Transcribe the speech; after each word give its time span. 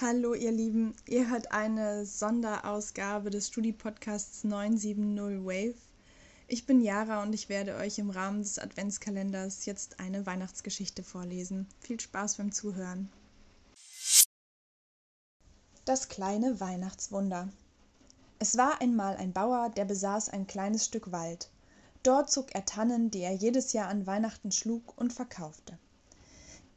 Hallo 0.00 0.32
ihr 0.32 0.52
Lieben, 0.52 0.94
ihr 1.08 1.28
hört 1.28 1.50
eine 1.50 2.06
Sonderausgabe 2.06 3.30
des 3.30 3.48
Studi-Podcasts 3.48 4.44
970 4.44 5.44
Wave. 5.44 5.74
Ich 6.46 6.66
bin 6.66 6.80
Jara 6.80 7.20
und 7.20 7.32
ich 7.32 7.48
werde 7.48 7.74
euch 7.74 7.98
im 7.98 8.10
Rahmen 8.10 8.38
des 8.38 8.60
Adventskalenders 8.60 9.66
jetzt 9.66 9.98
eine 9.98 10.24
Weihnachtsgeschichte 10.24 11.02
vorlesen. 11.02 11.66
Viel 11.80 11.98
Spaß 11.98 12.36
beim 12.36 12.52
Zuhören. 12.52 13.10
Das 15.84 16.08
kleine 16.08 16.60
Weihnachtswunder. 16.60 17.48
Es 18.38 18.56
war 18.56 18.80
einmal 18.80 19.16
ein 19.16 19.32
Bauer, 19.32 19.68
der 19.68 19.84
besaß 19.84 20.28
ein 20.28 20.46
kleines 20.46 20.84
Stück 20.84 21.10
Wald. 21.10 21.50
Dort 22.04 22.30
zog 22.30 22.54
er 22.54 22.64
Tannen, 22.64 23.10
die 23.10 23.22
er 23.22 23.32
jedes 23.32 23.72
Jahr 23.72 23.88
an 23.88 24.06
Weihnachten 24.06 24.52
schlug 24.52 24.96
und 24.96 25.12
verkaufte 25.12 25.76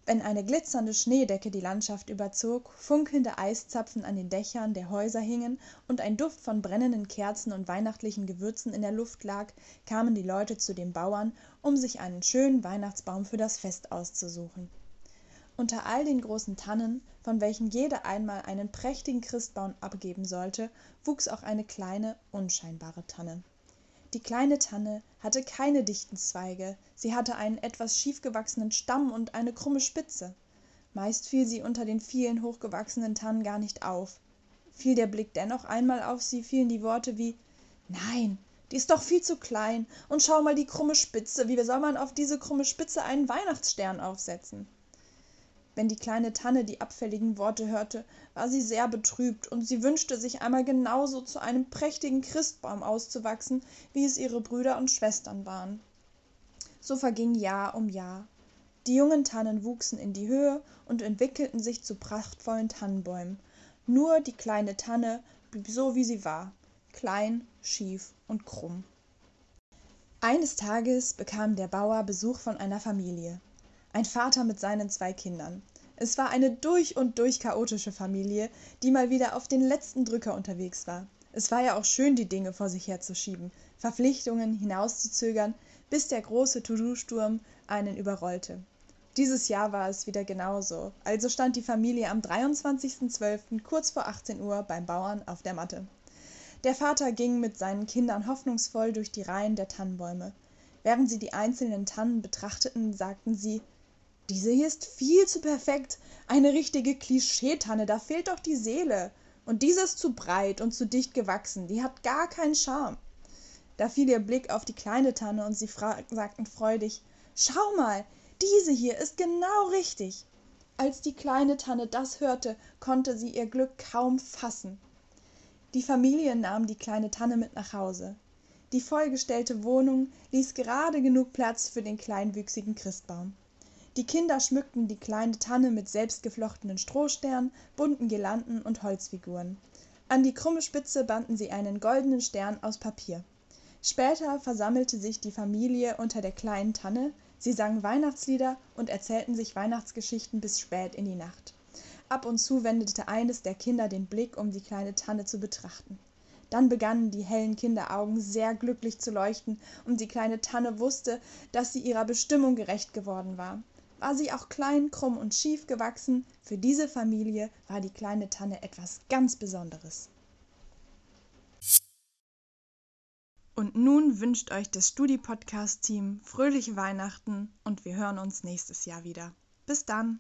wenn 0.08 0.22
eine 0.24 0.44
glitzernde 0.44 0.96
schneedecke 0.96 1.52
die 1.52 1.60
landschaft 1.60 2.10
überzog 2.10 2.72
funkelnde 2.76 3.38
eiszapfen 3.38 4.04
an 4.04 4.16
den 4.16 4.30
dächern 4.30 4.74
der 4.74 4.90
häuser 4.90 5.20
hingen 5.20 5.60
und 5.88 6.02
ein 6.02 6.18
duft 6.18 6.40
von 6.42 6.62
brennenden 6.64 7.08
kerzen 7.08 7.54
und 7.54 7.68
weihnachtlichen 7.68 8.26
gewürzen 8.26 8.74
in 8.74 8.82
der 8.82 8.92
luft 8.92 9.24
lag 9.24 9.54
kamen 9.86 10.16
die 10.16 10.24
leute 10.24 10.58
zu 10.58 10.74
dem 10.74 10.92
bauern 10.92 11.34
um 11.62 11.78
sich 11.78 12.00
einen 12.00 12.24
schönen 12.24 12.64
weihnachtsbaum 12.64 13.26
für 13.26 13.38
das 13.38 13.60
fest 13.60 13.92
auszusuchen. 13.92 14.70
Unter 15.56 15.86
all 15.86 16.04
den 16.04 16.22
großen 16.22 16.56
tannen 16.56 17.02
von 17.24 17.40
welchen 17.40 17.68
jede 17.68 18.04
einmal 18.04 18.42
einen 18.42 18.72
prächtigen 18.72 19.22
christbaum 19.22 19.76
abgeben 19.82 20.26
sollte 20.26 20.72
wuchs 21.06 21.28
auch 21.28 21.44
eine 21.44 21.64
kleine 21.64 22.16
unscheinbare 22.32 23.06
tanne 23.06 23.44
die 24.14 24.20
kleine 24.20 24.60
tanne 24.60 25.02
hatte 25.20 25.44
keine 25.44 25.84
dichten 25.84 26.18
zweige. 26.18 26.78
Sie 26.96 27.16
hatte 27.16 27.36
einen 27.36 27.58
etwas 27.58 27.98
schiefgewachsenen 27.98 28.72
stamm 28.72 29.12
und 29.12 29.34
eine 29.36 29.54
krumme 29.54 29.80
spitze. 29.80 30.34
Meist 30.94 31.30
fiel 31.30 31.46
sie 31.46 31.62
unter 31.62 31.86
den 31.86 32.02
vielen 32.02 32.42
hochgewachsenen 32.42 33.16
tannen 33.16 33.44
gar 33.44 33.60
nicht 33.60 33.84
auf. 33.84 34.20
Fiel 34.74 34.96
der 34.96 35.08
blick 35.08 35.34
dennoch 35.34 35.64
einmal 35.66 36.04
auf 36.04 36.22
sie 36.22 36.44
fielen 36.44 36.70
die 36.70 36.82
worte 36.82 37.18
wie 37.18 37.38
nein 37.88 38.38
die 38.72 38.78
ist 38.78 38.90
doch 38.90 39.02
viel 39.02 39.22
zu 39.22 39.36
klein. 39.36 39.86
Und 40.08 40.24
schau 40.24 40.42
mal 40.42 40.56
die 40.56 40.66
krumme 40.66 40.96
spitze. 40.96 41.50
Wie 41.50 41.62
soll 41.62 41.82
man 41.82 41.98
auf 41.98 42.14
diese 42.14 42.40
krumme 42.40 42.64
spitze 42.64 43.04
einen 43.04 43.28
weihnachtsstern 43.28 44.00
aufsetzen 44.00 44.66
wenn 45.76 45.88
die 45.88 45.96
kleine 45.96 46.34
tanne 46.34 46.66
die 46.66 46.82
abfälligen 46.82 47.38
worte 47.38 47.68
hörte 47.68 48.04
war 48.34 48.50
sie 48.50 48.62
sehr 48.62 48.88
betrübt 48.88 49.48
und 49.48 49.62
sie 49.62 49.84
wünschte 49.84 50.18
sich 50.18 50.42
einmal 50.42 50.66
genauso 50.66 51.22
zu 51.22 51.40
einem 51.40 51.70
prächtigen 51.70 52.22
christbaum 52.22 52.84
auszuwachsen 52.84 53.62
wie 53.94 54.06
es 54.06 54.18
ihre 54.18 54.42
brüder 54.42 54.78
und 54.78 54.92
schwestern 54.92 55.46
waren. 55.46 55.80
So 56.80 56.96
verging 56.96 57.36
jahr 57.36 57.76
um 57.76 57.90
jahr. 57.90 58.28
Die 58.88 58.96
jungen 58.96 59.24
tannen 59.24 59.64
wuchsen 59.64 60.00
in 60.00 60.14
die 60.14 60.28
höhe 60.28 60.62
und 60.86 61.02
entwickelten 61.02 61.60
sich 61.60 61.84
zu 61.84 61.96
prachtvollen 61.96 62.70
tannenbäumen. 62.70 63.40
Nur 63.86 64.20
die 64.20 64.34
kleine 64.34 64.76
tanne 64.76 65.24
blieb 65.52 65.68
so 65.70 65.96
wie 65.96 66.04
sie 66.04 66.26
war 66.26 66.52
klein 66.92 67.48
schief 67.62 68.14
und 68.28 68.46
krumm. 68.46 68.84
Eines 70.20 70.56
tages 70.56 71.14
bekam 71.14 71.56
der 71.56 71.68
bauer 71.68 72.04
besuch 72.04 72.38
von 72.38 72.58
einer 72.58 72.80
familie 72.80 73.40
ein 73.94 74.06
vater 74.06 74.44
mit 74.44 74.60
seinen 74.60 74.90
zwei 74.90 75.14
kindern. 75.14 75.62
Es 75.96 76.18
war 76.18 76.30
eine 76.30 76.52
durch 76.52 76.98
und 76.98 77.20
durch 77.20 77.40
chaotische 77.40 77.92
familie 77.92 78.50
die 78.84 78.92
mal 78.92 79.10
wieder 79.10 79.36
auf 79.36 79.48
den 79.48 79.62
letzten 79.62 80.06
drücker 80.06 80.34
unterwegs 80.34 80.88
war. 80.88 81.08
Es 81.34 81.52
war 81.52 81.62
ja 81.62 81.78
auch 81.78 81.86
schön 81.86 82.16
die 82.16 82.28
dinge 82.28 82.54
vor 82.54 82.70
sich 82.70 82.88
herzuschieben 82.88 83.52
verpflichtungen 83.82 84.54
hinauszuzögern 84.54 85.56
bis 85.90 86.08
der 86.08 86.22
große 86.22 86.62
to-do-sturm 86.62 87.40
einen 87.66 87.98
überrollte. 87.98 88.60
Dieses 89.18 89.50
jahr 89.50 89.72
war 89.72 89.90
es 89.90 90.08
wieder 90.08 90.24
genauso. 90.24 90.94
Also 91.04 91.28
stand 91.28 91.56
die 91.56 91.62
familie 91.64 92.10
am 92.10 92.20
23.12. 92.20 93.62
kurz 93.62 93.90
vor 93.92 94.08
18 94.08 94.40
uhr 94.40 94.64
beim 94.64 94.86
bauern 94.86 95.24
auf 95.26 95.42
der 95.42 95.54
matte. 95.54 95.86
Der 96.64 96.76
vater 96.76 97.12
ging 97.12 97.40
mit 97.40 97.58
seinen 97.58 97.88
kindern 97.88 98.28
hoffnungsvoll 98.28 98.94
durch 98.94 99.12
die 99.12 99.24
reihen 99.24 99.56
der 99.56 99.68
tannenbäume. 99.68 100.32
Während 100.84 101.10
sie 101.10 101.20
die 101.20 101.34
einzelnen 101.34 101.86
tannen 101.86 102.22
betrachteten 102.22 102.94
sagten 102.94 103.36
sie 103.36 103.62
diese 104.32 104.50
hier 104.50 104.68
ist 104.68 104.86
viel 104.86 105.28
zu 105.28 105.42
perfekt. 105.42 106.00
Eine 106.26 106.54
richtige 106.54 106.96
klischeetanne 106.96 107.86
da 107.86 108.00
fehlt 108.00 108.30
doch 108.30 108.40
die 108.40 108.56
seele. 108.56 109.12
Und 109.46 109.62
diese 109.62 109.82
ist 109.82 110.00
zu 110.00 110.14
breit 110.14 110.62
und 110.62 110.72
zu 110.72 110.88
dicht 110.88 111.14
gewachsen. 111.14 111.68
Die 111.68 111.84
hat 111.84 112.02
gar 112.02 112.30
keinen 112.30 112.56
charme. 112.56 112.98
Da 113.76 113.90
fiel 113.90 114.10
ihr 114.10 114.20
blick 114.20 114.50
auf 114.50 114.64
die 114.64 114.72
kleine 114.72 115.14
tanne 115.14 115.46
und 115.46 115.52
sie 115.52 115.68
sagten 115.68 116.46
freudig 116.46 117.04
schau 117.36 117.76
mal 117.76 118.06
diese 118.42 118.72
hier 118.72 118.98
ist 119.00 119.18
genau 119.18 119.68
richtig. 119.72 120.26
Als 120.78 121.02
die 121.02 121.14
kleine 121.14 121.58
tanne 121.58 121.88
das 121.88 122.22
hörte 122.22 122.56
konnte 122.80 123.18
sie 123.18 123.32
ihr 123.32 123.48
glück 123.48 123.78
kaum 123.92 124.18
fassen. 124.18 124.80
Die 125.74 125.84
familie 125.84 126.38
nahm 126.38 126.68
die 126.68 126.76
kleine 126.76 127.12
tanne 127.12 127.36
mit 127.36 127.54
nach 127.54 127.74
hause. 127.74 128.16
Die 128.72 128.80
vollgestellte 128.80 129.66
wohnung 129.66 130.14
ließ 130.32 130.54
gerade 130.54 131.02
genug 131.02 131.34
platz 131.34 131.68
für 131.68 131.82
den 131.82 131.98
kleinwüchsigen 131.98 132.76
christbaum 132.76 133.34
die 133.98 134.06
kinder 134.06 134.40
schmückten 134.40 134.88
die 134.88 134.96
kleine 134.96 135.38
tanne 135.38 135.70
mit 135.70 135.90
selbstgeflochtenen 135.90 136.78
strohsternen 136.78 137.52
bunten 137.76 138.08
girlanden 138.08 138.62
und 138.62 138.84
holzfiguren. 138.84 139.58
An 140.08 140.24
die 140.24 140.34
krumme 140.34 140.62
spitze 140.62 141.04
banden 141.04 141.36
sie 141.36 141.52
einen 141.52 141.82
goldenen 141.82 142.22
stern 142.22 142.58
aus 142.64 142.78
papier. 142.78 143.22
Später 143.82 144.40
versammelte 144.40 144.98
sich 144.98 145.20
die 145.20 145.32
familie 145.32 145.98
unter 145.98 146.22
der 146.22 146.32
kleinen 146.32 146.74
tanne. 146.74 147.12
Sie 147.38 147.52
sangen 147.52 147.84
weihnachtslieder 147.84 148.56
und 148.76 148.90
erzählten 148.90 149.36
sich 149.36 149.58
weihnachtsgeschichten 149.58 150.40
bis 150.40 150.62
spät 150.62 150.96
in 150.96 151.04
die 151.04 151.16
nacht. 151.16 151.54
Ab 152.08 152.26
und 152.26 152.38
zu 152.38 152.64
wendete 152.64 153.10
eines 153.10 153.42
der 153.42 153.56
kinder 153.56 153.90
den 153.90 154.06
blick 154.06 154.38
um 154.38 154.52
die 154.52 154.62
kleine 154.62 154.96
tanne 154.96 155.26
zu 155.26 155.38
betrachten. 155.38 156.00
Dann 156.50 156.70
begannen 156.70 157.12
die 157.12 157.24
hellen 157.24 157.58
kinderaugen 157.58 158.22
sehr 158.22 158.56
glücklich 158.56 159.00
zu 159.00 159.12
leuchten 159.12 159.60
und 159.86 160.00
die 160.00 160.08
kleine 160.08 160.40
tanne 160.40 160.80
wusste 160.80 161.20
dass 161.52 161.74
sie 161.74 161.80
ihrer 161.80 162.06
bestimmung 162.06 162.56
gerecht 162.56 162.94
geworden 162.94 163.38
war 163.38 163.62
war 164.02 164.16
sie 164.16 164.32
auch 164.32 164.50
klein 164.50 164.92
krumm 164.92 165.18
und 165.18 165.34
schief 165.34 165.68
gewachsen. 165.68 166.26
Für 166.42 166.58
diese 166.58 166.88
familie 166.88 167.50
war 167.68 167.80
die 167.80 167.92
kleine 167.92 168.30
tanne 168.30 168.62
etwas 168.64 169.00
ganz 169.10 169.36
besonderes. 169.36 170.10
Und 173.54 173.76
nun 173.76 174.20
wünscht 174.20 174.52
euch 174.52 174.72
das 174.72 174.90
studi 174.90 175.18
podcast 175.18 175.84
team 175.84 176.20
fröhliche 176.24 176.76
weihnachten 176.76 177.54
und 177.64 177.86
wir 177.86 177.96
hören 177.96 178.18
uns 178.18 178.44
nächstes 178.44 178.86
jahr 178.86 179.04
wieder. 179.04 179.36
Bis 179.68 179.86
dann 179.86 180.20